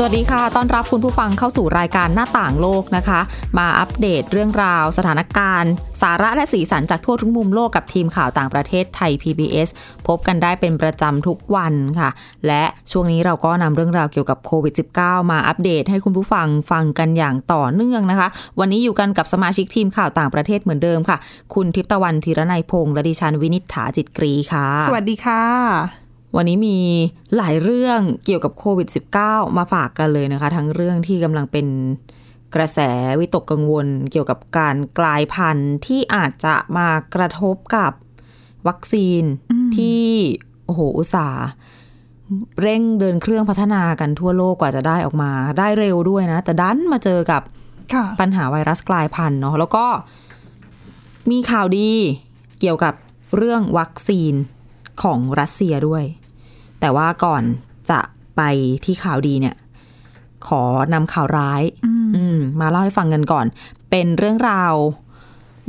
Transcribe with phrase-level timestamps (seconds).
[0.00, 3.20] สวัสดีค่ะ ต้อนรับคุณผู้ฟังเข้าสู่รายการหน้าต่างโลกนะคะ
[3.58, 5.72] มาอัปเดตเรื่องราว สถานการณ์
[6.02, 9.68] สาระและสีสันจากทั่วทุกมุมโลกกับทีมข่าวต่างประเทศไทย PBS
[10.06, 12.10] พบกันได้เป็นประจำทุกวันค่ะ
[12.46, 18.28] และช่วงนี้เราก็นำเรื่องราวเกี่ยวกับโควิด -19 มาอัปเดตให้คุณผู้ฟังฟังกันอย่างต่อเนื่องนะคะ
[18.60, 21.16] วันนี้อยู่กันกับสมาชิกทีมข่าวต่างประเทศเหมือนเดิมค่ะ
[21.54, 26.78] คุณทิพย์ตะวันธีรนัยพงษ์และดิฉันวินิษฐาจิตกรีค่ะ สวัสดีค่ะ วันนี้มี
[27.36, 28.88] หลายเรื่องเกี่ยวกับโควิด
[29.22, 31.66] -19 มาฝากกันเลยนะคะ ทั้งเรื่องที่กำลังเป็น
[32.54, 32.80] กระแส
[33.20, 37.92] วิตกกังวล เกี่ยวกับการกลายพันธุ์ที่อาจจะมากระทบกับ
[38.68, 39.22] วัคซีน
[39.76, 40.04] ที่
[40.64, 41.46] โอ้โหอุตสาห์
[42.60, 47.42] เร่งเดินเครื่องพัฒนากันทั่วโลกกว่าจะได้ออกมา ได้เร็วด้วยนะ แต่ดันมาเจอกับ
[47.94, 49.86] ค่ะปัญหาไวรัสกลายพันธุ์เนาะแล้วก็
[51.30, 51.90] มีข่าวดี
[52.60, 52.94] เกี่ยวกับ
[53.36, 54.34] เรื่องวัคซีน
[55.02, 56.04] ของรัสเซียด้วย
[56.80, 57.42] แต่ว่าก่อน
[57.90, 58.00] จะ
[58.36, 58.42] ไป
[58.84, 59.56] ที่ข่าวดีเนี่ย
[60.46, 60.62] ขอ
[60.94, 61.62] นำข่าวร้าย
[62.16, 63.46] อืมมาเล่าให้ฟังกันก่อน
[63.90, 64.74] เป็นเรื่องราว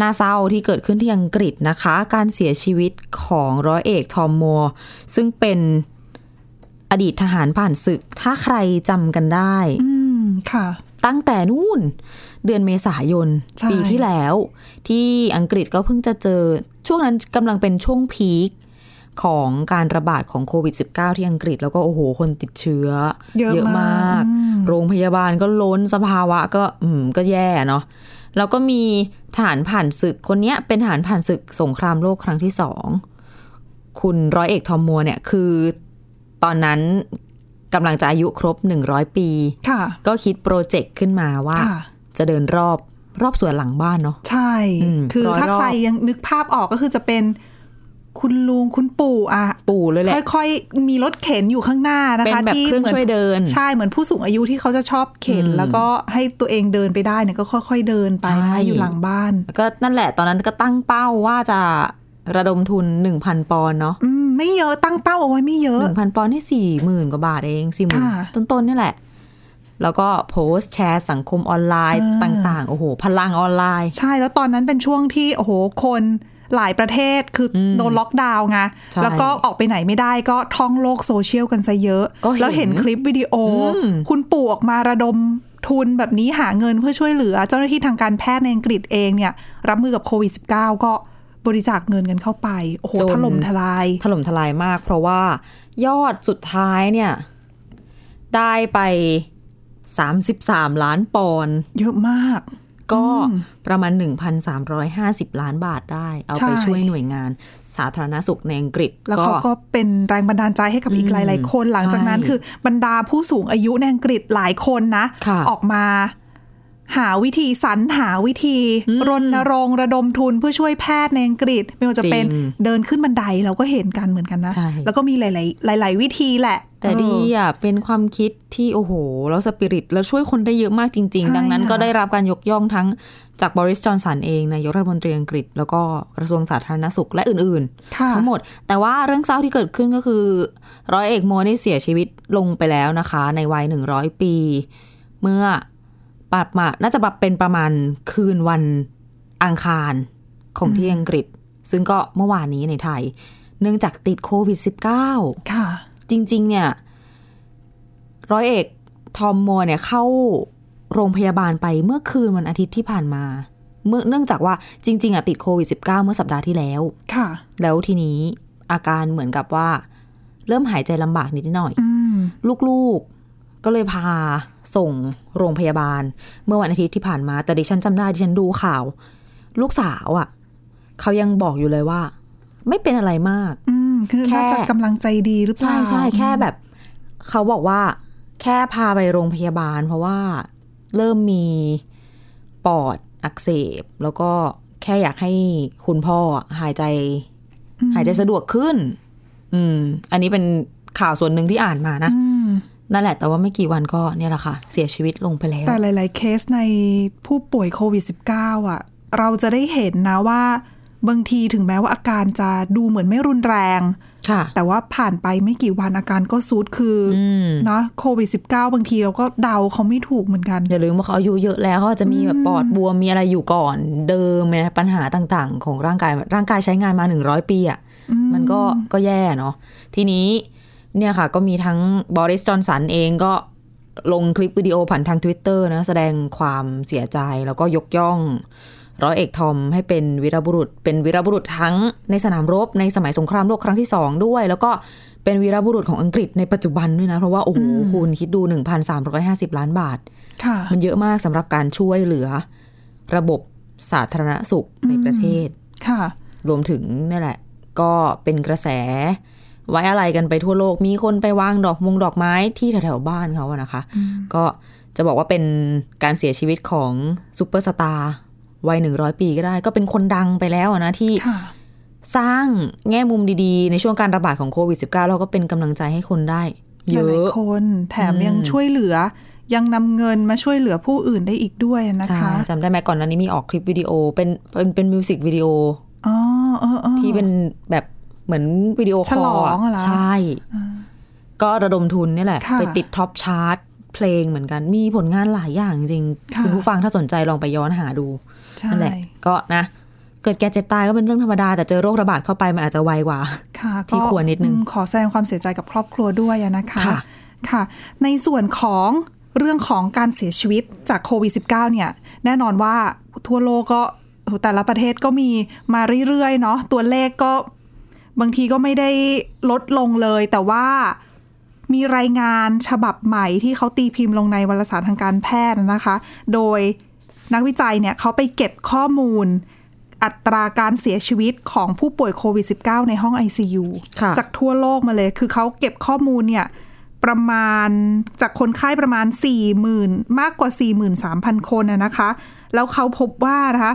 [0.02, 2.92] น่าเศร้าที่เกิดขึ้นที่อังกฤษนะคะ การเสียชีวิต
[3.24, 4.70] ของร้อยเอกทอมมัวร์
[5.16, 5.60] ซึ่งเป็น
[6.92, 8.56] อดีตทหารผ่านศึก ถ้าใคร
[8.90, 10.68] จำกันได้อืมค่ะ
[11.06, 11.82] ตั้งแต่นู่น
[12.46, 14.34] เดือนเมษายนใช่ปีที่แล้ว
[14.88, 15.08] ที่
[15.38, 16.42] อังกฤษก็เพิ่งจะเจอ
[16.88, 18.50] ช่วงนั้นกำลังเป็นช่วงพีค
[19.24, 22.90] ของการระบาดของโควิด -19 ที่อังกฤษ แล้วก็โอ้โหคนติดเชื้อ
[23.40, 27.84] เยอะมากกอืมโรงพยาบาลก็ล้นสภาวะก็อืมก็แย่เนาะ
[28.38, 28.84] แล้วก็มี
[29.36, 32.86] ทหารผ่านศึกคนเนี้ยเป็นทหารผ่านศึกสงครามโลกครั้งที่สอง
[34.02, 35.52] คุณร้อยเอกทอมมัวร์เนี่ยคือ
[36.44, 36.80] ตอนนั้น
[37.74, 39.30] กำลังจะอายุครบ100ปี
[39.70, 41.80] ค่ะก็คิดโปรเจกต์ขึ้นมาว่าค่ะ
[42.18, 42.78] จะเดินรอบ
[43.22, 44.54] รอบสวนหลังบ้านเนาะใช่
[44.84, 47.24] อืมคือร้อยถ้ารอบใครยังนึกภาพออกก็คือจะเป็น
[48.20, 61.60] คุณลุงคุณปู่อะปู่เลยแหละค่อยๆ มีรถเข็นอยู่ข้างหน้านะเป็นคะแบบที่เครื่องหมืนช่วยเดิน ใช่เหมือนผู้สูงอายุที่เขาจะชอบเข็นอืมแล้วก็ให้ตัวเองเดินไปได้เนี่ยก็ค่อยๆเดินไปใช่นะอยู่หลังบ้านแล้วก็นั่นแหละตอนนั้นก็ตั้งเป้าว่าจะ
[62.36, 62.86] ระดมทุน
[63.18, 68.96] 1,000 ปอนด์เนาะอืมไม่เยอะตั้งเป้าเอาไว้ไม่เยอะหนึ่งพันปอนด์นี่สี่หมื่นกว่าบาทเองสี่หมื่นค่ะต้นๆนี่แหละ
[69.84, 75.52] แล้วก็โพสต์แชร์สังคมออนไลน์อ่าต่าง ๆ โอ้โห พลังออนไลน์ ใช่แล้วตอนนั้นเป็นช่วงที่โอ้โห
[75.84, 76.04] คน
[76.56, 78.60] หลายประเทศคืออมโดนล็อกดาวน์ไง
[78.92, 83.76] ใช่แล้วก็ออกไปไหนไม่ได้ก็ท่องโลกโซเชียลกันซะเยอะก็เห็นแล้วเห็นคลิปวิดีโออม
[84.10, 85.18] คุณปู่ออกมาระดม
[85.68, 89.34] ทุนแบบนี้หาเงินเพื่อช่วยเหลือ เจ้าหน้าที่ทางการแพทย์ในอังกฤษเองเนี่ย
[89.70, 90.94] รับมือกับโควิด -19 ก็
[91.48, 95.22] บริจาคเงินกันเข้าไป โอ้โหจนถล่มทลาย ถล่มทลายมาก เพราะว่า
[95.86, 97.12] ยอดสุดท้ายเนี่ย
[98.36, 98.80] ได้ไป
[100.00, 102.42] 33 ล้านปอนด์เยอะมาก
[102.94, 103.04] ก็
[103.68, 103.92] ประมาณ
[104.68, 107.30] 1,350 ล้านบาทได้ เอาไปใช่ช่วยหน่วยงาน
[107.76, 115.84] สาธารณสุขในอังกฤษ แล้วเขาก็เป็นแรงบันดาลใจให้กับอีกหลาย ๆ คน หลังจากนั้นใช่คือบรรดาผู้สูงอายุในอังกฤษหลายคนนะค่ะออกมา
[116.98, 118.58] หาวิธีสรรหาวิธี
[119.10, 125.24] รณรงค์ระดมทุนเพื่อช่วยแพทย์ในอังกฤษ ไม่ว่าจะเป็นจริงเดินขึ้นบันไดเราก็เห็นกันเหมือนกันนะใช่แล้วก็มีห
[125.68, 128.94] ลาย ๆ หลาย ๆ วิธีแหละ แต่ดีเอออะเป็นความคิดที่โอ้โห
[129.30, 132.88] แล้วสปิริตแล้วช่วยคนได้เยอะมากจริงใช่ๆดังนั้นค่ะก็ได้รับการยกย่องทั้ง
[133.42, 135.82] จากบริสจอนสันเองนายกรัฐมนตรีอังกฤษ แล้วก็
[136.18, 137.64] กระทรวงสาธารณสุขและอื่น
[137.98, 140.24] ค่ะๆทั้งหมด แต่ว่าเรื่องเศร้าที่เกิดขึ้นก็คือ
[140.94, 142.08] ร้อยเอกโมนี่เสียชีวิต
[142.38, 144.36] ลงไปแล้วนะคะ ในวัยหนึ่งร้อยปี
[145.22, 145.44] เมื่อ
[146.34, 147.72] ปามาน่าจะแบบเป็นประมาณ
[148.12, 148.64] คืนวัน
[149.44, 149.94] อังคาร
[150.58, 151.26] ของที่อังกฤษ
[151.72, 153.02] ซึ่งก็เมื่อวานนี้ในไทย
[153.62, 154.60] เนื่องจากติดโควิด
[155.06, 155.68] -19 ค่ะ
[156.10, 156.68] จริง ๆ เนี่ย
[158.32, 158.66] ร้อยเอก
[159.18, 160.04] ทอมมัวร์เนี่ยเข้า
[160.94, 163.24] โรงพยาบาลไปเมื่อคืนวันอาทิตย์ที่ผ่านมา
[163.88, 164.54] เมื่อเนื่องจากว่า
[164.86, 166.82] จริง ๆอะติดโควิด -19 เมื่อสัปดาห์ที่แล้ว
[167.16, 167.28] ค่ะ
[167.62, 168.18] แล้วทีนี้
[168.72, 169.70] อาการเหมือนกับว่า
[170.48, 172.18] เริ่มหายใจลำบากนิดหน่อยอืม
[172.68, 173.19] ลูกๆ
[173.64, 174.06] ก็เลยพา
[174.76, 174.92] ส่ง
[175.38, 176.02] โรงพยาบาล
[176.46, 178.84] เมื่อวันอาทิตย์ที่ผ่านมา แต่ดิฉันจำได้ดิฉันดูข่าว
[179.62, 180.28] ลูกสาวอะ่ะ
[181.02, 182.02] เขายังบอกอยู่เลยว่า
[182.68, 186.56] ไม่เป็นอะไรมาก อืมคือแค่น่าจะกำลังใจดีหรือเปใช่ล่าใช่แค่แบบ
[187.30, 187.82] เขาบอกว่า
[188.42, 190.18] แค่พาไปโรงพยาบาล เพราะว่า
[190.96, 191.46] เริ่มมี
[192.66, 193.50] ปอดอักเส
[193.82, 194.32] บ แล้วก็
[194.84, 195.34] แค่อยากให้
[195.86, 196.20] คุณพ่อ
[196.60, 196.84] หายใจ
[197.96, 198.76] หายใจสะดวกขึ้น
[199.54, 199.78] อืม
[200.12, 200.44] อันนี้เป็น
[201.00, 202.39] ข่าวส่วนหนึ่งที่อ่านมานะ อืม
[202.94, 206.60] นั่นแหละแต่ว่าไม่กี่วันก็เนี่ยแหละค่ะ เสียชีวิตลงไปแล้ว แต่หลาย ๆ เคสใน
[207.26, 208.04] ผู้ป่วยโควิด
[208.36, 208.82] -19 อะ
[209.18, 210.42] เราจะได้เห็นนะว่า
[211.08, 213.82] บางทีถึงแม้ว่าอาการจะดูเหมือนไม่รุนแรง
[214.30, 223.78] ค่ะ แต่ว่าผ่านไปไม่กี่วันอาการก็ซูดคืออมเนาะโควิด -19 บางทีเราก็เดาเขาไม่ถูกเหมือนกัน อย่าลืมว่าเขาอายุเยอะแล้วเขาอาจจะมีแบบปอดบวมมีอะไรอยู่ก่อน
[224.10, 227.80] เดิมนะปัญหาต่างๆ ของร่างกายร่างกายใช้งานมาหนึ่งร้อยปีอะ
[228.34, 228.60] มันก็
[228.94, 229.54] ก็แย่เนาะ
[229.96, 230.28] ทีนี้
[230.98, 231.80] เนี่ยค่ะ ก็มีทั้ง
[232.18, 233.34] บริสจอนสันเองก็
[234.14, 238.20] ลงคลิปวิดีโอผ่านทาง Twitter นะ แสดงความเสียใจแล้วก็ยกย่อง
[239.04, 241.76] ร้อยเอกทอมให้เป็นวีรบุรุษ เป็นวีรบุรุษทั้ง
[242.12, 244.72] ในสนามรบในสมัยสงครามโลกครั้งที่สองด้วย แล้วก็
[245.24, 247.62] เป็นวีรบุรุษของอังกฤษในปัจจุบันด้วยนะ เพราะว่า โอ้โห
[247.94, 248.42] คุณคิดดู
[249.00, 250.00] 1,350 ล้านบาท
[250.44, 252.28] ค่ะมันเยอะมากสำหรับการช่วยเหลือ
[253.16, 253.40] ระบบ
[253.92, 255.48] สาธารณสุขในประเทศ
[255.88, 256.02] ค่ะ
[256.48, 257.38] รวมถึงนี่แหละ
[257.80, 257.92] ก็
[258.24, 258.68] เป็นกระแส
[259.72, 263.82] ไว้อาลัยกันไปทั่วโลก มีคนไปวางดอกมงดอกไม้ที่แถวๆบ้านเขาอะนะคะ
[264.34, 264.44] ก็
[264.96, 265.44] จะบอกว่าเป็น
[266.04, 266.92] การเสียชีวิตของ
[267.38, 268.12] ซูเปอร์สตาร์
[268.68, 271.40] วัยหนึ่งร้อยปีก็ได้ ก็เป็นคนดังไปแล้วอะนะที่ค่ะ
[272.16, 272.46] สร้าง
[272.90, 276.44] แง่มุมดีๆ ในช่วงการระบาดของโควิด -19 แล้วก็เป็นกำลังใจให้คนได้
[276.88, 278.96] เยหลายอะๆคนแถมยังช่วยเหลือ
[279.54, 285.46] ยังนำเงินมาช่วยเหลือผู้อื่นได้อีกด้วยนะใช่คะจำได้ไหมก่อนหน้านี้มีออกคลิปวิดีโอเป็นเป็นเป็นมิวสิกวิดีโอ
[286.08, 286.16] อ๋อ
[286.60, 287.28] เออเออที่เป็น
[287.72, 287.86] แบบ
[288.30, 288.46] เหมือน
[288.80, 290.14] วิดีโอคอลร้องอะเหรอใช่
[291.42, 293.58] ก็ระดมทุนนี่แหละค่ะไปติด top chart
[293.96, 298.08] เพลงเหมือนกันมีผลงานหลายอย่างจริงๆค่ะคุณผู้ฟังถ้าสนใจลองไปย้อนหาดู
[298.58, 298.94] ใช่นั่นแหละ
[299.26, 299.64] ก็นะ
[300.24, 303.20] เกิดแก่เจ็บตายก็เป็นเรื่องธรรมดา แต่เจอโรคระบาดเข้าไปมันอาจจะไวกว่า
[303.60, 306.98] ค่ะที่ควรนิดนึงอืมขอแสดงความเสียใจกับครอบครัวด้วยอะนะคะค่ะ
[307.50, 307.62] ค่ะ
[308.04, 308.90] ในส่วนของ
[309.38, 311.90] เรื่องของการเสียชีวิตจากโควิด -19 เนี่ย
[312.26, 312.76] แน่นอนว่า
[313.28, 313.82] ทั่วโลกก็
[314.24, 315.30] โอ้โหแต่ละประเทศก็มี
[315.74, 317.32] มาเรื่อยๆเนาะตัวเลขก็
[318.20, 318.90] บางทีก็ไม่ได้
[319.50, 320.66] ลดลงเลย แต่ว่า
[321.74, 325.96] มีรายงานฉบับใหม่ที่เขาตีพิมพ์ลงในวารสารทางการแพทย์นะคะ
[326.34, 326.60] โดย
[327.34, 329.28] นักวิจัยเนี่ยเขาไปเก็บข้อมูล
[330.04, 333.66] อัตราการเสียชีวิตของผู้ป่วยโควิด -19 ในห้อง ICU
[334.02, 336.46] ค่ะจากทั่วโลกมาเลย คือเขาเก็บข้อมูลเนี่ย
[337.04, 337.70] ประมาณ
[338.22, 339.06] จากคนไข้ประมาณ
[339.62, 340.50] 40,000 มากกว่า
[341.00, 342.10] 43,000 คนนะนะคะ
[342.54, 343.74] แล้วเขาพบว่านะคะ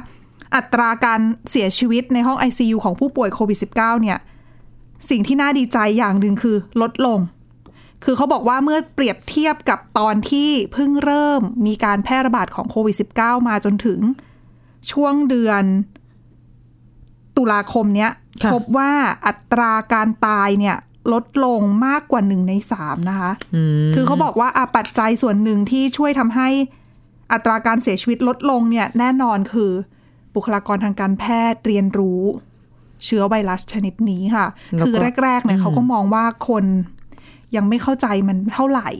[0.56, 1.20] อัตราการ
[1.50, 4.18] เสียชีวิตในห้อง ICU ของผู้ป่วยโควิด -19 เนี่ย
[5.10, 7.20] สิ่งที่น่าดีใจอย่างหนึ่งคือลดลง
[8.04, 14.00] คือเขาบอกว่าเมื่อเปรียบเทียบกับตอนที่เพิ่งเริ่มมีการแพร่ระบาดของโควิด -19 มาจนถึง
[14.92, 15.64] ช่วงเดือน
[17.36, 18.10] ตุลาคมเนี้ย
[18.42, 18.92] ค่ะพบว่า
[19.26, 20.76] อัตราการตายเนี่ย
[21.12, 26.48] ลดลงมากกว่าหนึ่งในสามนะคะอืมคือเขาบอกว่าอะปัจจัยส่วนหนึ่งที่ช่วยทำให้
[27.32, 29.72] อัตราการเสียชีวิตลดลงเนี่ยแน่นอนคือ
[30.34, 32.22] บุคลากรทางการแพทย์เรียนรู้
[33.04, 34.46] เชื้อไวรัสชนิดนี้ค่ะ
[34.78, 36.64] แล้วก็คือแรกๆเนี่ยเขาก็มองว่าคน
[37.56, 38.90] ยังไม่เข้าใจมันเท่าไหร่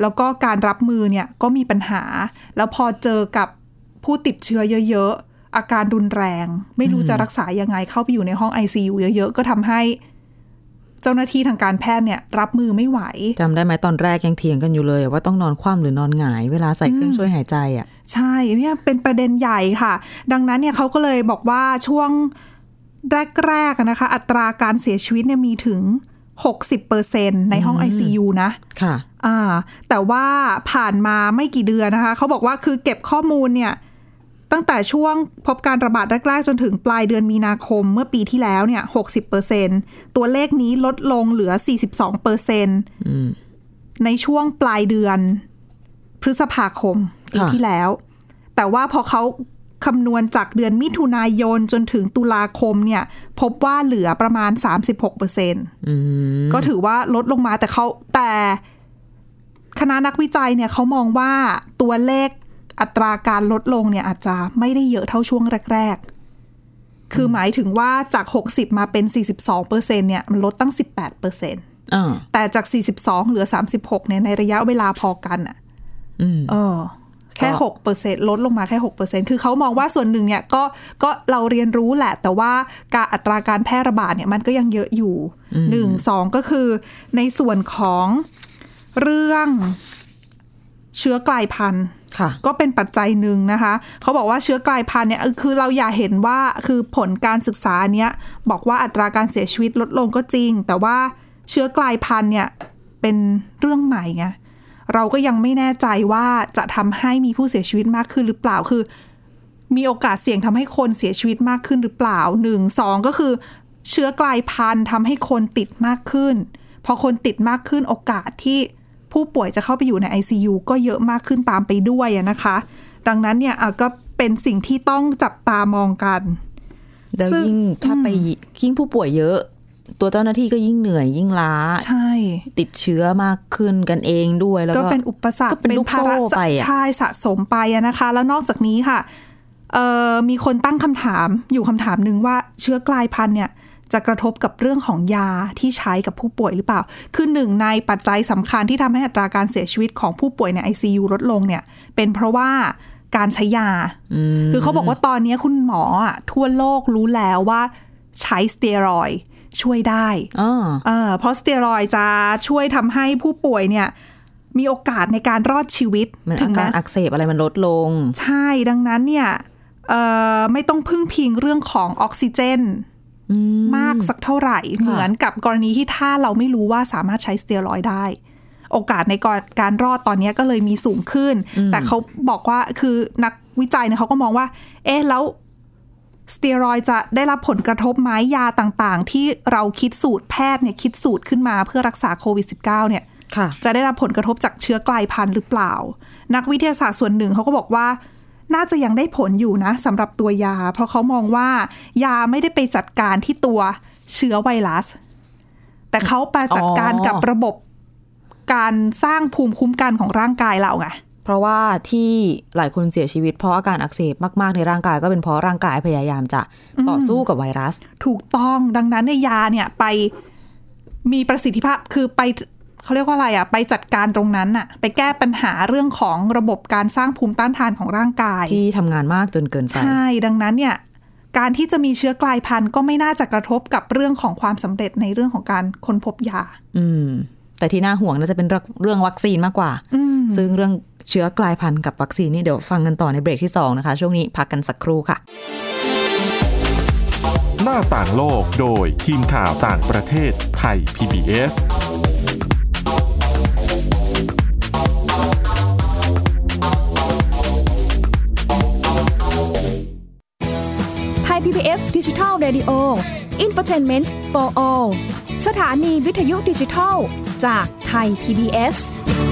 [0.00, 2.02] แล้วก็การรับมือเนี่ยก็มีปัญหา
[2.56, 3.48] แล้วพอเจอกับ
[4.04, 6.46] ผู้ติดเชื้อเยอะ ๆ อาการรุนแรง
[6.78, 9.80] ไม่รู้จะรักษายังไงเข้าไปอยู่ในห้อง ICU เยอะ ๆ ก็ทำให้
[11.02, 13.00] เจ้าหน้าที่ทางการแพทย์เนี่ย รับมือไม่ไหว
[13.40, 19.94] จำได้ไหมตอนแรกยังเถียงกันอยู่เลย ว่าต้องนอนคว่ำหรือนอนหงาย เวลาใส่เครื่องช่วยหายใจอะ ใช่เนี่ยเป็นประเด็นใหญ่ค่ะ
[20.32, 22.10] ดังนั้นเนี่ยเขาก็เลยบอกว่าช่วง
[23.46, 25.82] แรกๆอะนะคะ อัตราการเสียชีวิตเนี่ยมีถึง
[26.66, 28.50] 60%ในห้อง ICU นะ
[28.82, 28.94] ค่ะ
[29.26, 29.38] อ่า
[29.88, 30.24] แต่ว่า
[30.70, 33.72] ผ่านมาไม่กี่เดือนนะคะ เขาบอกว่าคือเก็บข้อมูลเนี่ย
[34.52, 35.14] ตั้งแต่ช่วง
[35.46, 38.82] พบการระบาดแรก ๆ จนถึงปลายเดือนมีนาคมเมื่อปีที่แล้วเนี่ย
[39.48, 41.52] 60%ตัวเลขนี้ลดลงเหลือ
[42.38, 45.18] 42%ในช่วงปลายเดือน
[46.22, 46.96] พฤษภาคม
[47.32, 47.88] ปีค่ะที่แล้ว
[48.56, 49.22] แต่ว่าพอเขา
[49.84, 53.02] คำนวณจากเดือนมิถุนายนจนถึงตุลาคมเนี่ย
[53.40, 54.50] พบว่าเหลือประมาณ
[54.92, 55.94] 36%เอื
[56.44, 57.84] มก็ถือว่าลดลงมาแต่เขา
[58.14, 58.30] แต่
[59.80, 61.32] คณะนักวิจัยเนี่ยเขามองว่า
[61.82, 62.30] ตัวเลข
[62.80, 69.04] อัตราการลดลงเนี่ยอาจจะไม่ได้เยอะเท่าช่วงแรก ๆ คือหมายถึงว่าจาก 60 มาเป็น
[69.36, 71.56] 42เปอร์เซ็นเนี่ยมันลดตั้ง 18เปอร์เซ็น
[71.94, 72.64] อ่าแต่จาก
[72.98, 73.44] 42 เหลือ
[73.76, 75.56] 36เนี่ยในระยะเวลาพอกันอะ
[76.22, 76.76] อืมเออ
[77.36, 80.62] แค่ก็หกเปอร์เซ็นลดลงมาแค่หกเปอร์เซ็นคือเขามองว่าส่วนหนึ่งเนี่ยก็
[81.02, 82.52] ก็เราเรียนรู้แหละ แต่ว่า
[82.94, 85.14] การอัตราการแพร่ระบาดเนี่ยมันก็ยังเยอะอยู่
[85.70, 86.68] หนึ่งสองก็คือ
[87.16, 88.06] ในส่วนของ
[89.02, 89.48] เรื่อง
[90.98, 91.84] เชื้อกลายพันธุ์
[92.18, 98.10] ค่ะก็เป็นปัจจัยหนึ่งนะคะ เขาบอกว่าเชื้อกลายพันธุ์เนี่ยเออคือเราอย่าเห็นว่าคือผลการศึกษาเนี้ย
[98.50, 100.96] บอกว่าอัตราการเสียชีวิตลดลงก็จริง แต่ว่า
[101.50, 102.48] เชื้อกลายพันธุ์เนี่ย
[103.00, 103.16] เป็น
[103.60, 104.26] เรื่องใหม่ไง
[104.94, 108.82] เราก็ยังไม่แน่ใจว่าจะทำให้มีผู้เสียชีวิตมากขึ้นหรือเปล่าคือ
[109.76, 113.32] มีโอกาสเสี่ยงทำให้คนเสียชีวิตมากขึ้นหรือเปล่าหนึ่งสองก็คือ
[113.90, 116.34] เชื้อกลายพันธุ์ทำให้คนติดมากขึ้น
[116.84, 118.58] พอคนติดมากขึ้นโอกาสที่
[119.12, 122.56] ผู้ป่วยจะเข้าไปอยู่ใน ICU ก็เยอะมากขึ้นตามไปด้วยอะนะคะ
[123.08, 126.22] ดังนั้นเนี่ยอะก็เป็นสิ่งที่ต้องจับตามองกัน
[127.16, 128.08] แล้วซึ่งยิ่งถ้าไป
[128.60, 129.38] ยิ่งผู้ป่วยเยอะ
[130.00, 131.54] ตัวเจ้าหน้าที่ก็ยิ่งเหนื่อยยิ่งล้า
[131.86, 132.08] ใช่
[132.58, 138.98] ติดเชื้อมากขึ้นกันเองด้วยแล้วก็ก็เป็นอุปสรรคก็เป็นลูกโซ่ภาระไปอะใช่สะสมไปอะนะคะ แล้วนอกจากนี้ค่ะ
[139.72, 143.50] เอ่อมีคนตั้งคำถามอยู่คำถามหนึ่งว่าเชื้อกลายพันธุ์เนี่ย
[143.92, 146.80] จะกระทบกับเรื่องของยาที่ใช้กับผู้ป่วยหรือเปล่า
[147.14, 151.62] คือหนึ่งในปัจจัยสำคัญที่ทำให้อัตราการเสียชีวิตของผู้ป่วยใน ICU ลดลงเนี่ย
[151.96, 152.50] เป็นเพราะว่า
[153.16, 153.68] การใช้ยา
[154.52, 157.60] คือเขาบอกว่าตอนนี้คุณหมออะทั่วโลกรู้แล้วว่า
[158.20, 159.20] ใช้สเตียรอยด์
[159.62, 160.08] ช่วยได้
[160.40, 160.52] อ๋อ
[160.86, 162.06] เออเพราะสเตียรอยด์จะ
[162.48, 163.88] ช่วยทำให้ผู้ป่วยเนี่ย
[164.58, 167.88] มีโอกาสในการรอดชีวิตมันถึอางแม้การอักเสบอะไรมันลดลง
[168.20, 169.28] ใช่ดังนั้นเนี่ย
[169.88, 170.02] เอ่
[170.38, 172.60] อไม่ต้องพึ่งพิงเรื่องของออกซิเจน
[173.76, 178.04] มากสักเท่าไหร่ เหมือนกับกรณีที่ถ้าเราไม่รู้ว่าสามารถใช้สเตียรอยด์ได้
[178.72, 181.34] โอกาสในการการรอดตอนนี้ก็เลยมีสูงขึ้น
[181.72, 181.96] แต่เขา
[182.30, 184.46] บอกว่าคือนักวิจัยเนี่ยเขาก็มองว่า
[184.84, 185.22] เอ๊ะแล้ว
[186.34, 193.04] สเตียรอยด์จะได้รับผลกระทบไหมยาต่างๆ ที่เราคิดสูตรแพทย์เนี่ยคิดสูตรขึ้นมาเพื่อรักษาโควิด -19 เนี่ย
[193.36, 195.72] ค่ะจะได้รับผลกระทบจากเชื้อกลายพันธุ์หรือเปล่า
[196.34, 197.86] นักวิทยาศาสตร์ส่วนหนึ่งเขาก็บอกว่า
[198.54, 201.48] น่าจะยังได้ผลอยู่นะสำหรับตัวยา เพราะเขามองว่า
[202.04, 203.60] ยาไม่ได้ไปจัดการที่ตัว
[204.14, 204.86] เชื้อไวรัส
[205.90, 207.54] แต่เขาไปจัดการอ๋อกับระบบ
[208.54, 208.74] การ
[209.04, 210.88] สร้างภูมิคุ้มกันของร่างกายเราไง
[211.24, 211.58] เพราะว่า
[211.90, 212.10] ที่
[212.56, 216.40] หลายคนเสียชีวิตเพราะอาการอักเสบมากๆในร่างกายก็เป็นเพราะร่างกายพยายามจะ
[216.88, 217.74] ต่อสู้กับไวรัส
[218.04, 219.84] ถูกต้องดังนั้นในยยาเนี่ยไป
[221.12, 222.22] มีประสิทธิภาพคือไป
[222.84, 230.76] เขาเรียกว่าอะไรอะไปจัดการตรงนั้นอะไปแก้ปัญหาเรื่องของระบบการสร้างภูมิต้านทานของร่างกาย ที่ทำงานมากจนเกินไปใช่ดังนั้นเนี่ย
[231.38, 236.42] การที่จะมีเชื้อกลายพันธุ์ก็ไม่น่าจะกระทบกับเรื่องของความสำเร็จในเรื่องของการค้นพบยา
[236.78, 237.08] อืม
[237.58, 239.70] แต่ที่น่าห่วงน่าจะเป็นเรื่องเรื่องวัคซีนมากกว่า
[240.36, 240.72] ซึ่งเรื่อง
[241.08, 245.16] เชื้อกลายพันธุ์กับวัคซีนนี่เดี๋ยวฟังกันต่อในเบรกที่ 2 นะคะ ช่วงนี้พักกันสักครู่ค่ะ
[247.62, 251.52] หน้าต่างโลกโดยทีมข่าวต่างประเทศไทย PBS
[261.24, 262.70] ไทย PBS ดิจิทัล Radio
[263.44, 264.88] Infotainment for All
[265.46, 266.96] สถานีวิทยุดิจิทัล
[267.44, 268.76] จากไทย PBS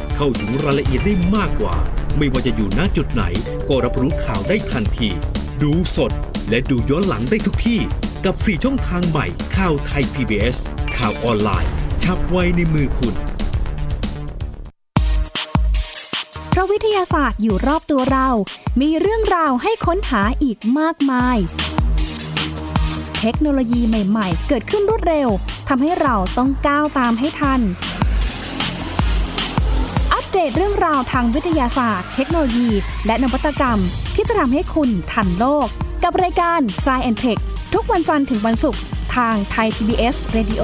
[0.15, 1.75] เข้าถึงรายละเอียดได้มากกว่า
[2.17, 3.23] ไม่ว่าจะอยู่ณจุดไหน
[3.69, 5.09] ก็รับรู้ข่าวได้ทันที
[5.61, 6.11] ดูสด
[6.49, 7.79] และดูย้อนหลังได้ทุกที่
[8.25, 9.25] กับ 4 ช่องทางใหม่
[9.57, 10.57] ข่าวไทย PBS
[10.97, 11.71] ข่าวออนไลน์
[12.03, 13.15] ชับไว้ในมือคุณ
[16.49, 18.29] เพราะวิทยาศาสตร์อยู่รอบตัวเรา
[18.81, 21.37] มีเรื่องราวให้ค้นหาอีกมากมาย
[23.19, 25.29] เทคโนโลยีใหม่ ๆ เกิดขึ้นรวดเร็ว
[25.69, 27.61] ทำให้เราต้องก้าวตามให้ทัน
[30.33, 32.69] เดตเรื่องราวทางวิทยาศาสตร์ เทคโนโลยี
[33.05, 33.79] และนวัตกรรม
[34.15, 35.67] ที่จะทำให้คุณทันโลก
[36.03, 37.41] กับรายการ s c i e n t e c h
[37.73, 38.81] ทุกวันจันทร์ถึงวันศุกร์
[39.15, 40.63] ทางไทย PBS Radio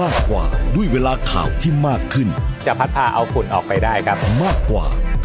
[0.00, 0.44] มากกว่า
[0.74, 2.28] ด้วยเวลาข่าวที่มากขึ้น
[2.66, 4.86] จะพัดพาเอาฝุ่นออกไปได้ครับ มากกว่า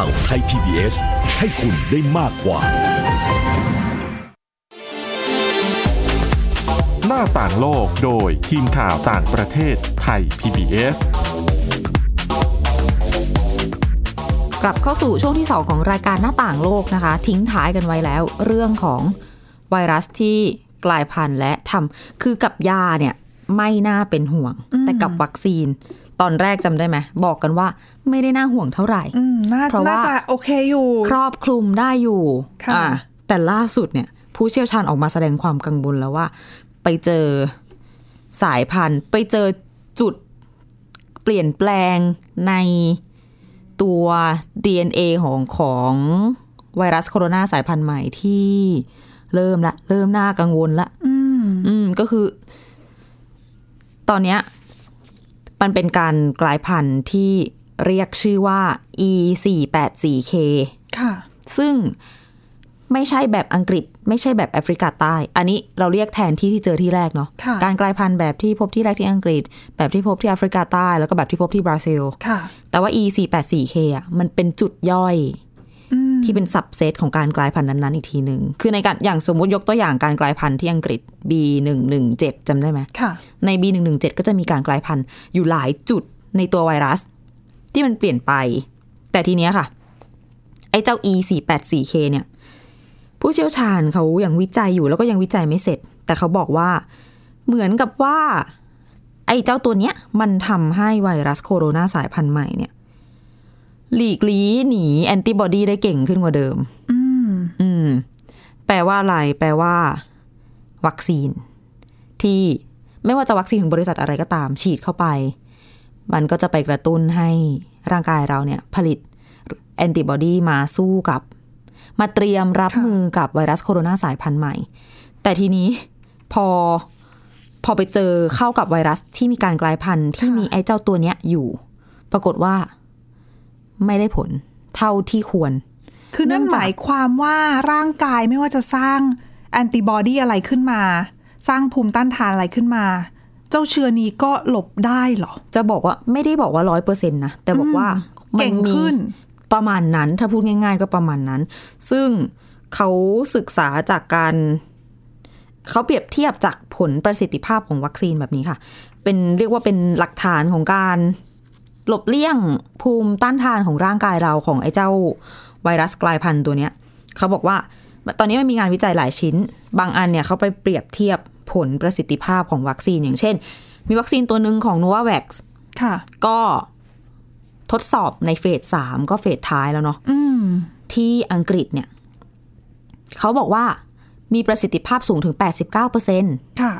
[0.00, 0.94] ข่าวไทย PBS
[1.38, 2.60] ให้คุณได้มากกว่า
[7.06, 10.96] หน้าต่างโลกโดยทีมข่าวต่างประเทศไทย PBS
[14.62, 19.00] กลับเข้าสู่ช่วงที่ 2 ของรายการหน้าต่างโลกนะคะ ทิ้งท้ายกันไว้แล้ว เรื่องของ
[19.70, 20.38] ไวรัสที่
[20.84, 23.14] กลายพันธุ์และทำคือกับยาเนี่ย
[23.56, 25.66] ไม่น่าเป็นห่วง แต่กับวัคซีน
[26.20, 27.66] ตอนแรกจำได้ไหมบอกกันว่า
[28.10, 32.22] ไม่ได้น่าห่วงเท่าไหร่อืมน่าเพราะว่าน่าจะโอเคอยู่ ครอบคลุมได้อยู่
[32.64, 32.84] ค่ะอ่า
[33.26, 36.26] แต่ล่าสุดเนี่ย ผู้เชี่ยวชาญออกมาแสดงความกังวลแล้วว่า
[36.82, 37.26] ไปเจอ
[38.42, 39.46] สายพันธุ์ ไปเจอ
[40.00, 40.14] จุด
[41.22, 41.98] เปลี่ยนแปลง
[42.48, 42.54] ใน
[43.82, 44.04] ตัว
[44.64, 45.92] DNA ของของ
[46.78, 48.50] ไวรัสโคโรนาสายพันธุ์ใหม่ที่
[49.34, 52.26] เริ่มละ เริ่มน่ากังวลละ อืมอืมก็คือ
[54.10, 54.38] ตอนเนี้ย
[55.64, 57.32] มันเป็นการกลายพันธุ์ที่
[57.84, 58.60] เรียกชื่อว่า
[59.10, 59.12] e
[59.44, 60.32] 4 8 4 k
[60.98, 61.12] ค่ะ
[61.58, 61.74] ซึ่ง
[62.92, 69.42] ไม่ใช่แบบอังกฤษ ไม่ใช่แบบแอฟริกาใต้ อันนี้เราเรียกแทนที่ที่เจอที่แรกเนาะค่ะการกลายพันธุ์แบบที่พบที่แรกที่อังกฤษ
[69.76, 72.38] แบบที่พบที่แอฟริกาใต้ แล้วก็แบบที่พบที่บราซิลค่ะ
[72.70, 75.43] แต่ว่า e 4 8 4 k อะมันเป็นจุดย่อยอืม
[76.24, 81.00] ที่เป็นสับเซตของการกลายพันธุ์นั้นๆอีกทีหนึ่งคือในการอย่างสมมุติยกตัวอย่างการกลายพันธุ์ที่อังกฤษ
[81.30, 81.32] B
[81.64, 83.10] 1 1 7จำได้ไหมค่ะ
[83.46, 85.04] ใน B 1 1 7 ก็จะมีการกลายพันธุ์
[85.34, 86.02] อยู่หลายจุด
[86.36, 87.00] ในตัวไวรัส
[87.72, 88.32] ที่มันเปลี่ยนไป
[89.12, 89.66] แต่ทีเนี้ยค่ะ
[90.70, 92.24] ไอ้เจ้า E 4 8 4 K เนี่ย
[93.20, 96.70] ผู้เชี่ยวชาญเขายังวิจัยอยู่แล้วก็ยังวิจัยไม่เสร็จ แต่เขาบอกว่า
[97.46, 98.18] เหมือนกับว่า
[99.26, 102.72] ไอ้เจ้าตัวเนี้ยมันทำให้ไวรัสโคโรนาสายพันธุ์ใหม่เนี่ย
[103.96, 106.56] หลีกลี้หนีแอนติบอดีได้เก่งขึ้นกว่าเดิม
[106.90, 107.86] อืม อืม
[108.66, 109.74] แปลว่าอะไร แปลว่า
[110.86, 111.28] วัคซีน
[112.22, 112.40] ที่
[113.04, 115.06] ไม่ว่าจะวัคซีนของบริษัทอะไรก็ตาม ฉีดเข้าไป
[116.12, 117.30] มันก็จะไปกระตุ้นให้
[117.92, 118.98] ร่างกายเราเนี่ย ผลิต
[119.76, 121.22] แอนติบอดีมาสู้กับ
[122.00, 124.54] มาเตรียมรับค่ะมือกับไวรัสโคโรนาสายพันธุ์ใหม่
[125.22, 125.68] แต่ทีนี้
[126.32, 126.46] พอ
[127.64, 131.46] พอไปเจอเข้ากับไวรัสที่มีการกลายพันธุ์ที่มีไอ้เจ้าตัวเนี้ยอยู่
[132.12, 132.54] ปรากฏว่า
[133.86, 134.30] ไม่ได้ผล
[134.76, 135.52] เท่าที่ควร
[136.14, 137.36] คือนั่นเนื่องจากหมายความว่า
[137.72, 138.98] ร่างกายไม่ว่าจะสร้าง
[139.52, 140.82] แอนติบอดีอะไรขึ้นมา
[141.48, 142.84] สร้างภูมิต้านทานอะไรขึ้นมา
[143.50, 147.88] เจ้าเชื้อนี้ก็หลบได้เหรอ จะบอกว่าไม่ได้บอกว่าร้อยเปอร์เซ็นต์นะ แต่บอกว่า
[148.38, 148.94] เก่งมีขึ้น
[149.52, 151.40] ประมาณนั้น ถ้าพูดง่ายๆ ก็ประมาณนั้น
[151.90, 152.08] ซึ่ง
[152.74, 152.88] เขา
[153.36, 154.34] ศึกษาจากการ
[155.70, 158.56] เขาเปรียบเทียบจากผลประสิทธิภาพของวัคซีนแบบนี้ค่ะ
[159.04, 160.98] เป็นเรียกว่าเป็นหลักฐานของการ
[161.88, 162.36] หลบเลี่ยง
[162.82, 164.88] ภูมิต้านทานของร่างกายเราของไอ้เจ้า
[165.64, 166.72] ไวรัสกลายพันธุ์ตัวเนี้ย
[167.16, 167.56] เขาบอกว่า
[168.18, 169.34] ตอนนี้มันมีงานวิจัยหลายชิ้น
[169.78, 171.18] บางอันเนี่ยเขาไปเปรียบเทียบ
[171.52, 173.34] ผลประสิทธิภาพของวัคซีนอย่างเช่น
[173.88, 175.24] มีวัคซีนตัวหนึ่งของ n o v a v a x
[175.82, 175.94] ค่ะ
[176.26, 176.38] ก็
[177.72, 180.42] ทดสอบในเฟสสามก็เฟสท้ายแล้วเนาะอืม
[180.94, 181.88] ที่อังกฤษเนี่ย
[183.18, 183.64] เขาบอกว่า
[184.34, 185.34] มีประสิทธิภาพสูงถึง
[185.98, 186.74] 89%ค่ะ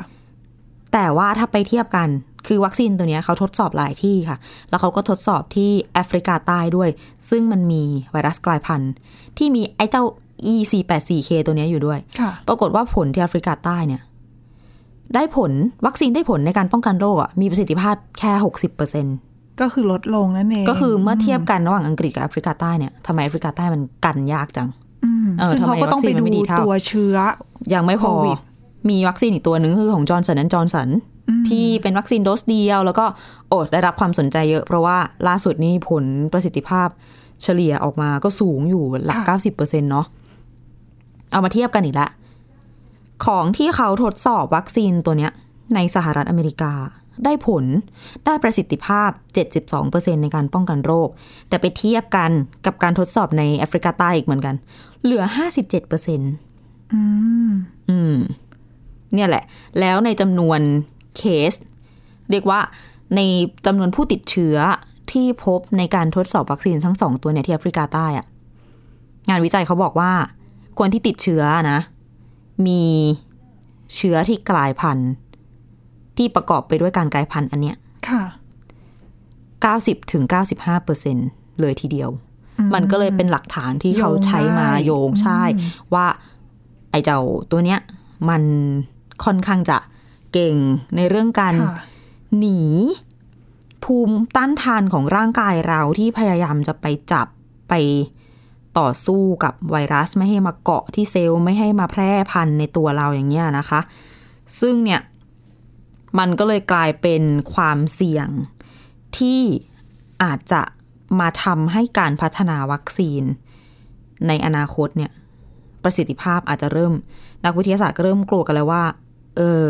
[0.92, 2.08] แต่ว่าถ้าไปเทียบกัน
[2.46, 6.88] คือวัคซีนตัวเนี้ยเขาทดสอบหลายที่ค่ะ แล้วเขาก็ทดสอบที่แอฟริกาใต้ด้วย
[7.30, 8.92] ซึ่งมันมีไวรัสกลายพันธุ์
[9.38, 10.04] ที่มีไอ้เจ้า
[10.52, 14.02] E484K ตัวเนี้ยอยู่ด้วยค่ะปรากฏว่าผลที่แอฟริกาใต้เนี่ย
[15.14, 15.52] ได้ผล
[15.86, 18.32] วัคซีนได้ผลในการป้องกันโรคอะมีประสิทธิภาพแค่
[18.96, 24.68] 60%ก็คือลดลงนั่นเอง ก็คือเมื่อเทียบกันระหว่างอังกฤษกับแอฟริกาใต้เนี่ยทำไมแอฟริกาใต้มันกันยากจัง
[25.04, 27.16] อืมเออซึ่งเขาก็ต้องไปทำไมวัคซีนมันไม่ดูดีเท่าตัวเชื้อ
[27.74, 28.38] ยังไม่พอโควิด
[28.90, 30.88] มีวัคซีนอีกตัวหนึ่งคือของจอห์นสันและจอห์นสัน
[31.48, 33.04] ที่เป็นวัคซีนโดสเดียว แล้วก็
[33.48, 34.96] โอดได้รับความสนใจเยอะ เพราะว่า
[35.28, 36.88] ล่าสุดนี่ผลประสิทธิภาพ
[37.42, 40.06] เฉลี่ยออกมาก็สูงอยู่หลัก 90%เนาะ
[41.32, 42.08] เอามาเทียบกันอีกละ
[43.26, 45.32] ของที่เขาทดสอบวัคซีนตัวเนี้ย
[45.74, 46.72] ในสหรัฐอเมริกา
[47.24, 47.64] ได้ผล
[48.26, 49.10] ได้ประสิทธิภาพ
[49.66, 51.08] 72%ในการป้องกันโรค
[51.48, 52.30] แต่ไปเทียบกัน
[52.66, 54.54] กับการทดสอบในแอฟริกาใต้อีกเหมือนกัน
[55.02, 55.22] เหลือ
[55.88, 57.00] 57%อื
[57.48, 57.50] ม
[57.88, 58.16] อืม
[59.14, 59.44] เนี่ยแหละ
[59.80, 60.60] แล้วในจำนวน
[61.16, 61.52] เคส
[62.30, 62.60] เรียกว่า
[63.16, 63.20] ใน
[63.66, 64.56] จำนวนผู้ติดเชื้อ
[65.10, 68.26] ที่พบในการทดสอบวัคซีนทั้งสองตัวเนี่ยที่แอฟริกาใต้อะ
[69.28, 70.12] งานวิจัยเขาบอกว่า
[70.78, 71.80] คนที่ติดเชื้อนะ
[72.66, 72.82] มี
[73.94, 75.10] เชื้อที่กลายพันธุ์
[76.16, 77.76] ที่ประกอบไปด้วยการกลายพันธุ์อันเนี้ย
[78.08, 78.22] ค่ะ
[79.54, 80.24] 90ถึง
[80.54, 81.16] 95เปอร์เซ็น
[81.60, 82.10] เลยทีเดียว
[82.74, 85.42] มันก็เลยเป็นหลักฐานที่เขาใช้มาโยงใช่
[85.94, 86.06] ว่า
[86.90, 87.80] ไอ้เจ้าตัวเนี้ย
[88.28, 88.42] มัน
[89.24, 89.78] ค่อนข้างจะ
[90.34, 90.56] เก่ง
[90.96, 91.74] ในเรื่องการค่ะ
[92.38, 92.60] หนี
[93.84, 97.26] ภูมิต้านทานของร่างกายเราที่พยายามจะไปจับ
[97.68, 97.74] ไป
[98.78, 103.80] ต่อสู้กับไวรัสไม่ให้มาเกาะที่เซลล์ไม่ให้มาแพร่พันธุ์ในตัวเราอย่างเงี้ยนะคะ
[104.60, 105.00] ซึ่งเนี่ย
[106.18, 107.22] มันก็เลยกลายเป็น
[107.54, 108.28] ความเสี่ยง
[109.18, 109.40] ที่
[110.22, 110.62] อาจจะ
[111.20, 113.22] มาทำให้การพัฒนาวัคซีน
[114.26, 115.10] ในอนาคตเนี่ย
[115.82, 116.92] ประสิทธิภาพอาจจะเริ่ม
[117.44, 118.84] นักวิทยาศาสตร์ก็เริ่มกลัวกันแล้วว่า
[119.36, 119.68] เออ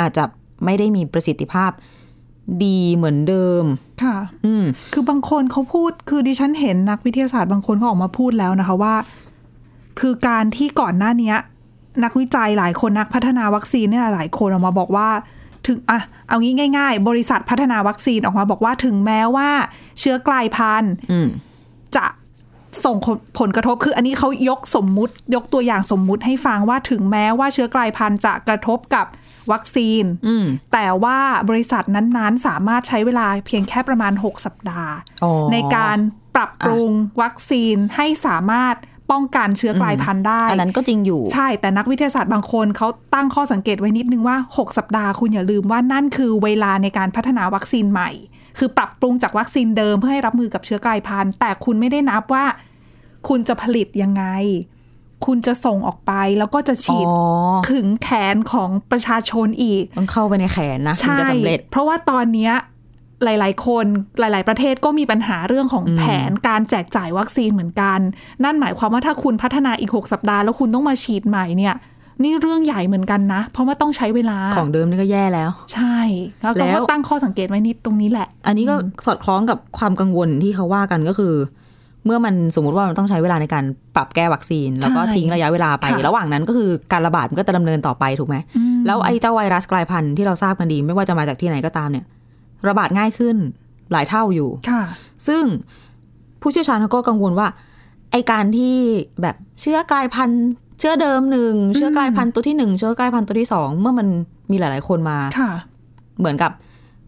[0.00, 0.24] อาจจะ
[0.64, 1.70] ไม่ได้มีประสิทธิภาพ
[2.64, 3.64] ดีเหมือนเดิม
[4.02, 8.94] ค่ะ อืม คือบางคนเขาพูด คือดิฉันเห็นนักวิทยาศาสตร์บางคนเขาออกมาพูดแล้วนะคะว่า
[10.00, 11.36] คือการที่ก่อนหน้าเนี้ย
[12.04, 15.08] นักวิจัยหลายคนนักพัฒนาวัคซีนเนี่ยหลายคนออกมาบอกว่า
[15.66, 19.50] ถึงอะเอางี้ง่าย ๆ บริษัทพัฒนาวัคซีนออกมาบอกว่าถึงแม้ว่า
[20.00, 21.28] เชื้อกลายพันธุ์อืม
[21.96, 22.04] จะ
[22.84, 22.96] ส่ง
[23.38, 29.06] ผลกระทบคืออันนี้เขายกสมมุติ ยกตัวอย่างสมมุติให้ฟังว่าถึงแม้ว่าเชื้อกลายพันธุ์จะกระทบกับ
[29.52, 34.92] วัคซีนอืมแต่ว่าบริษัทนั้นๆ สามารถใช้เวลาเพียงแค่ประมาณ 6 สัปดาห์
[35.24, 35.98] อ๋อในการ
[36.36, 36.90] ปรับปรุง
[37.22, 38.76] วัคซีนให้สามารถ
[39.12, 48.10] ป้องกันเชื้อกลายพันธุ์ได้ อันนั้นก็จริงอยู่ ใช่ แต่นักวิทยาศาสตร์บางคนเขาตั้งข้อสังเกตไว้นิดนึงว่า 6 สัปดาห์คุณอย่าลืมว่านั่นคือเวลาในการพัฒนาวัคซีนใหม่
[48.58, 52.44] คือปรับปรุงจากวัคซีนเดิมเพื่อให้รับมือกับเชื้อกลายพันธุ์ แต่คุณไม่ได้นับว่า
[53.28, 54.24] คุณจะผลิตยังไง
[55.26, 57.16] คุณจะส่งออกไปแล้วก็จะฉีดอ๋อ
[57.72, 62.54] ถึงแขนของประชาชนอีกต้องเข้าไปในแขนนะถึงใช่จะสำเร็จ เพราะว่าตอนเนี้ย
[63.24, 63.86] หลาย ๆ คน
[64.18, 67.98] หลาย ๆ ประเทศก็มีปัญหาเรื่องของแผนการแจกจ่ายวัคซีนเหมือนกัน
[68.44, 71.74] นั่นหมายความว่าถ้าคุณพัฒนาอีก 6 สัปดาห์แล้วคุณต้องมาฉีดใหม่เนี่ย
[72.22, 75.98] นี่เรื่องใหญ่เหมือนกันนะ เพราะว่าต้องใช้เวลาของเดิมนี่ก็แย่แล้ว ใช่
[76.42, 78.74] แล้วแล้เขาวก็ตั้งข้อสังเกตไว้นิดตรงนี้แหละ อันนี้ก็
[79.06, 81.34] สอดคล้องกับความกังวลที่เขาว่ากันก็คือ
[82.04, 83.64] เมื่อมันสมมุติว่ามันต้องใช้เวลาในการ
[83.96, 88.36] ปรับแก้วัคซีน แล้วก็ใช่ทิ้งระยะเวลาไปค่ะระหว่างนั้นก็คือการระบาดมันก็จะดำเนินต่อไปถูกไหม
[88.86, 92.04] แล้วไอ้เจ้าไวรัสกลายพันธุ์ที่เราทราบกันดี ไม่ว่าจะมาจากที่ไหนก็ตามเนี่ย
[92.68, 93.36] ระบาดง่ายขึ้น
[93.92, 94.82] หลายเท่าอยู่ค่ะ
[95.28, 95.44] ซึ่ง
[96.40, 97.48] ผู้เชี่ยวชาญเขาก็กังวลว่า
[98.12, 98.76] ไอการที่
[99.22, 100.44] แบบเชื้อกลายพันธุ์
[100.80, 104.06] เชื้อเดิมหนึ่งเชื้อกลายพันธุ์ตัวที่หนึ่งเชื้อกลายพันธุ์ตัวที่สองเมื่อมัน
[104.50, 105.50] มีหลาย ๆ คนมาค่ะ
[106.18, 106.52] เหมือนกับ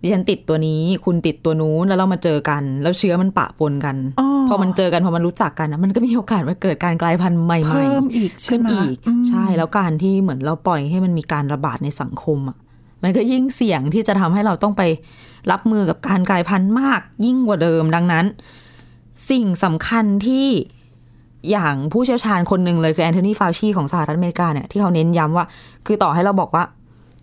[0.03, 12.57] ดิฉันติดตัวนี้ คุณติดตัวนู้นแล้วเรามาเจอกัน แล้วเชื้อมันปะปนกัน อ๋อ พอมันเจอกันพอมันรู้จักกันนะมันก็มีโอกาสว่าเกิดการกลายพันธุ์ใหม่เพิ่มๆอีกใช่ขึ้นไหมอีกมใช่แล้วการที่เหมือนเราปล่อยให้มันมีการระบาดในสังคมอะ
[13.03, 14.83] มันก็ยิ่งเสี่ยงที่จะทำให้เราต้องไป
[15.51, 18.25] รับมือกับการกลายพันธุ์มากยิ่งกว่าเดิมดังนั้น
[19.31, 20.49] สิ่งสำคัญที่
[21.51, 25.47] อย่างผู้เชี่ยวชาญคนหนึ่งเลยคือแอนโทนีฟาวชีของสหรัฐอเมริกาเนี่ยที่เขาเน้นย้ำว่า
[25.87, 26.65] คือต่อให้เราบอกว่า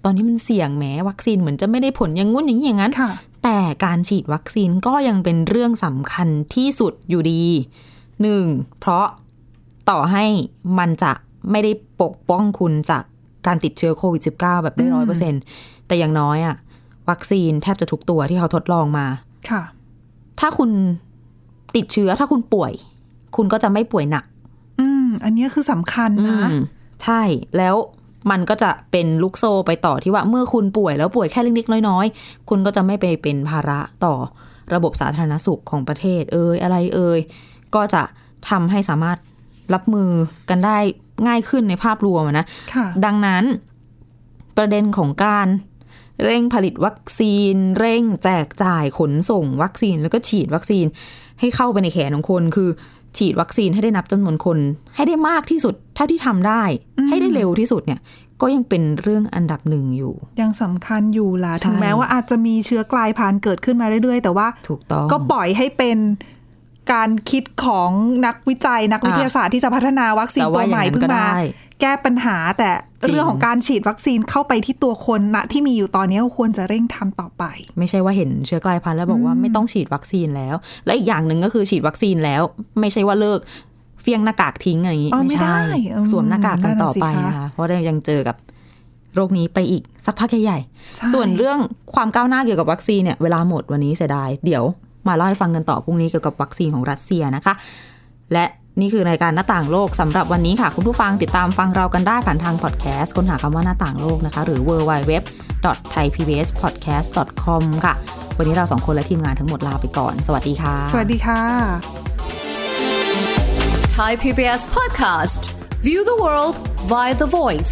[0.03, 3.11] ตอนนี้มันเสี่ยงแม้วัคซีนเหมือนจะไม่ได้ผลอย่างงุ้นอย่างนี้อย่างนั้นค่ะ
[3.43, 7.43] แต่การฉีดวัคซีนก็ยังเป็นเรื่องสำคัญที่สุดอยู่ดี
[8.21, 8.45] หนึ่ง
[8.79, 9.05] เพราะ
[9.89, 10.25] ต่อให้
[10.79, 11.11] มันจะ
[11.51, 13.03] ไม่ได้ปกป้องคุณจาก
[13.47, 15.33] การติดเชื้อโควิด -19 แบบได้ร้อยเปอร์เซ็น
[15.87, 16.55] แต่อย่างน้อยอะ
[17.09, 19.07] วัคซีนแทบจะทุกตัวที่เขาทดลองมา
[19.49, 19.61] ค่ะ
[20.39, 20.69] ถ้าคุณ
[21.75, 22.73] ติดเชื้อถ้าคุณป่วย
[23.35, 24.25] คุณก็จะไม่ป่วยหนัก
[24.79, 26.61] อืม อันนี้คือสำคัญนะอืม
[27.03, 27.21] ใช่
[27.57, 27.75] แล้ว
[28.31, 34.13] มันก็จะเป็นลูกโซ่ไปต่อที่ว่าเมื่อคุณป่วยแล้วป่วยแค่เล็กๆน้อยๆ คุณก็จะไม่ไปเป็นภาระต่อ
[34.73, 37.19] ระบบสาธารณสุขของประเทศ เอ่ยอะไรเอ่ย
[37.75, 38.03] ก็จะ
[38.49, 39.17] ทำให้สามารถ
[39.73, 40.09] รับมือ
[40.49, 40.77] กันได้
[41.27, 43.43] ง่ายขึ้นในภาพรวมอะนะค่ะดังนั้น
[44.57, 45.47] ประเด็นของการ
[46.25, 50.85] เร่งผลิตวัคซีน เร่งแจกจ่ายขนส่งวัคซีนแล้วก็ฉีดวัคซีน
[51.39, 52.69] ให้เข้าไปในแขนของคนคือ
[53.17, 54.57] ฉีดวัคซีนให้ได้นับจำนวนคน
[54.95, 56.63] ให้ได้มากที่สุดเท่าที่ทำได้
[57.09, 57.99] ให้ได้เร็วที่สุดเนี่ย
[58.41, 65.97] ก็ยังเป็นเรื่องอันดับหนึ่งอยู่ ยังสำคัญอยู่ล่ะใช่ถึงแม้ว่าอาจจะมีเชื้อกลายพันธุ์เกิดขึ้นมาเรื่อยๆ แต่ว่าถูกต้องก็ปล่อยให้เป็น
[66.93, 67.89] การคิดของ
[68.25, 71.41] นักวิจัยนักวิทยาศาสตร์ที่จะพัฒนาวัคซีนแต่ตัวว่าใหม่อย่างนั้นเพิ่งก็มาได้
[71.83, 72.69] แก้ปัญหา แต่
[73.01, 77.43] จริงเรื่องของการฉีดวัคซีนเข้าไปที่ตัวคนณที่มีอยู่ตอนนี้ก็ควรจะเร่งทำต่อไป
[77.77, 82.41] ไม่ใช่ว่าเห็นเชื้อกลายพันธุ์แล้วบอกว่าไม่ต้องฉีดวัคซีนแล้ว และอีกอย่างหนึ่งก็คือฉีดวัคซีนแล้ว
[82.79, 83.39] ไม่ใช่ว่าเลิก
[84.01, 85.59] เขวี้ยงหน้ากากทิ้งอะไรอย่างนี้อ๋อไม่ใช่ได้
[85.95, 88.35] อืมสวมหน้ากากกันต่อไปนั่นน่ะสิคะนะคะเพราะเรายังเจอกับ
[89.15, 90.59] โรคนี้ไปอีกสักพักใหญ่
[90.97, 91.59] ใช่ๆส่วนเรื่อง
[91.93, 94.63] ความก้าวหน้าเกี่ยวกับวัคซีนเนี่ยเวลาหมดวันนี้เสียดายเดี๋ยว
[95.07, 97.53] มาเล่าให้ฟังกันต่อพรุ่งนี้เกี่ยวกับวัคซีนของรัสเซียนะคะ
[98.33, 98.45] และ
[98.79, 107.93] นี่คือรายการหน้าต่างโลกสำหรับวันนี้ค่ะ คุณผู้ฟังติดตามฟังเรากันได้ผ่านทางพอดแคสต์ค้นหาคำว่าหน้าต่างโลกนะคะ หรือ www.thaipbspodcast.com ค่ะ
[108.37, 111.41] วันนี้เราสองคนและทีมงานทั้งหมดลาไปก่อน สวัสดีค่ะ สวัสดีค่ะ
[113.97, 115.41] Thai PBS podcast.
[115.87, 116.55] View the world
[116.91, 117.71] via the voice.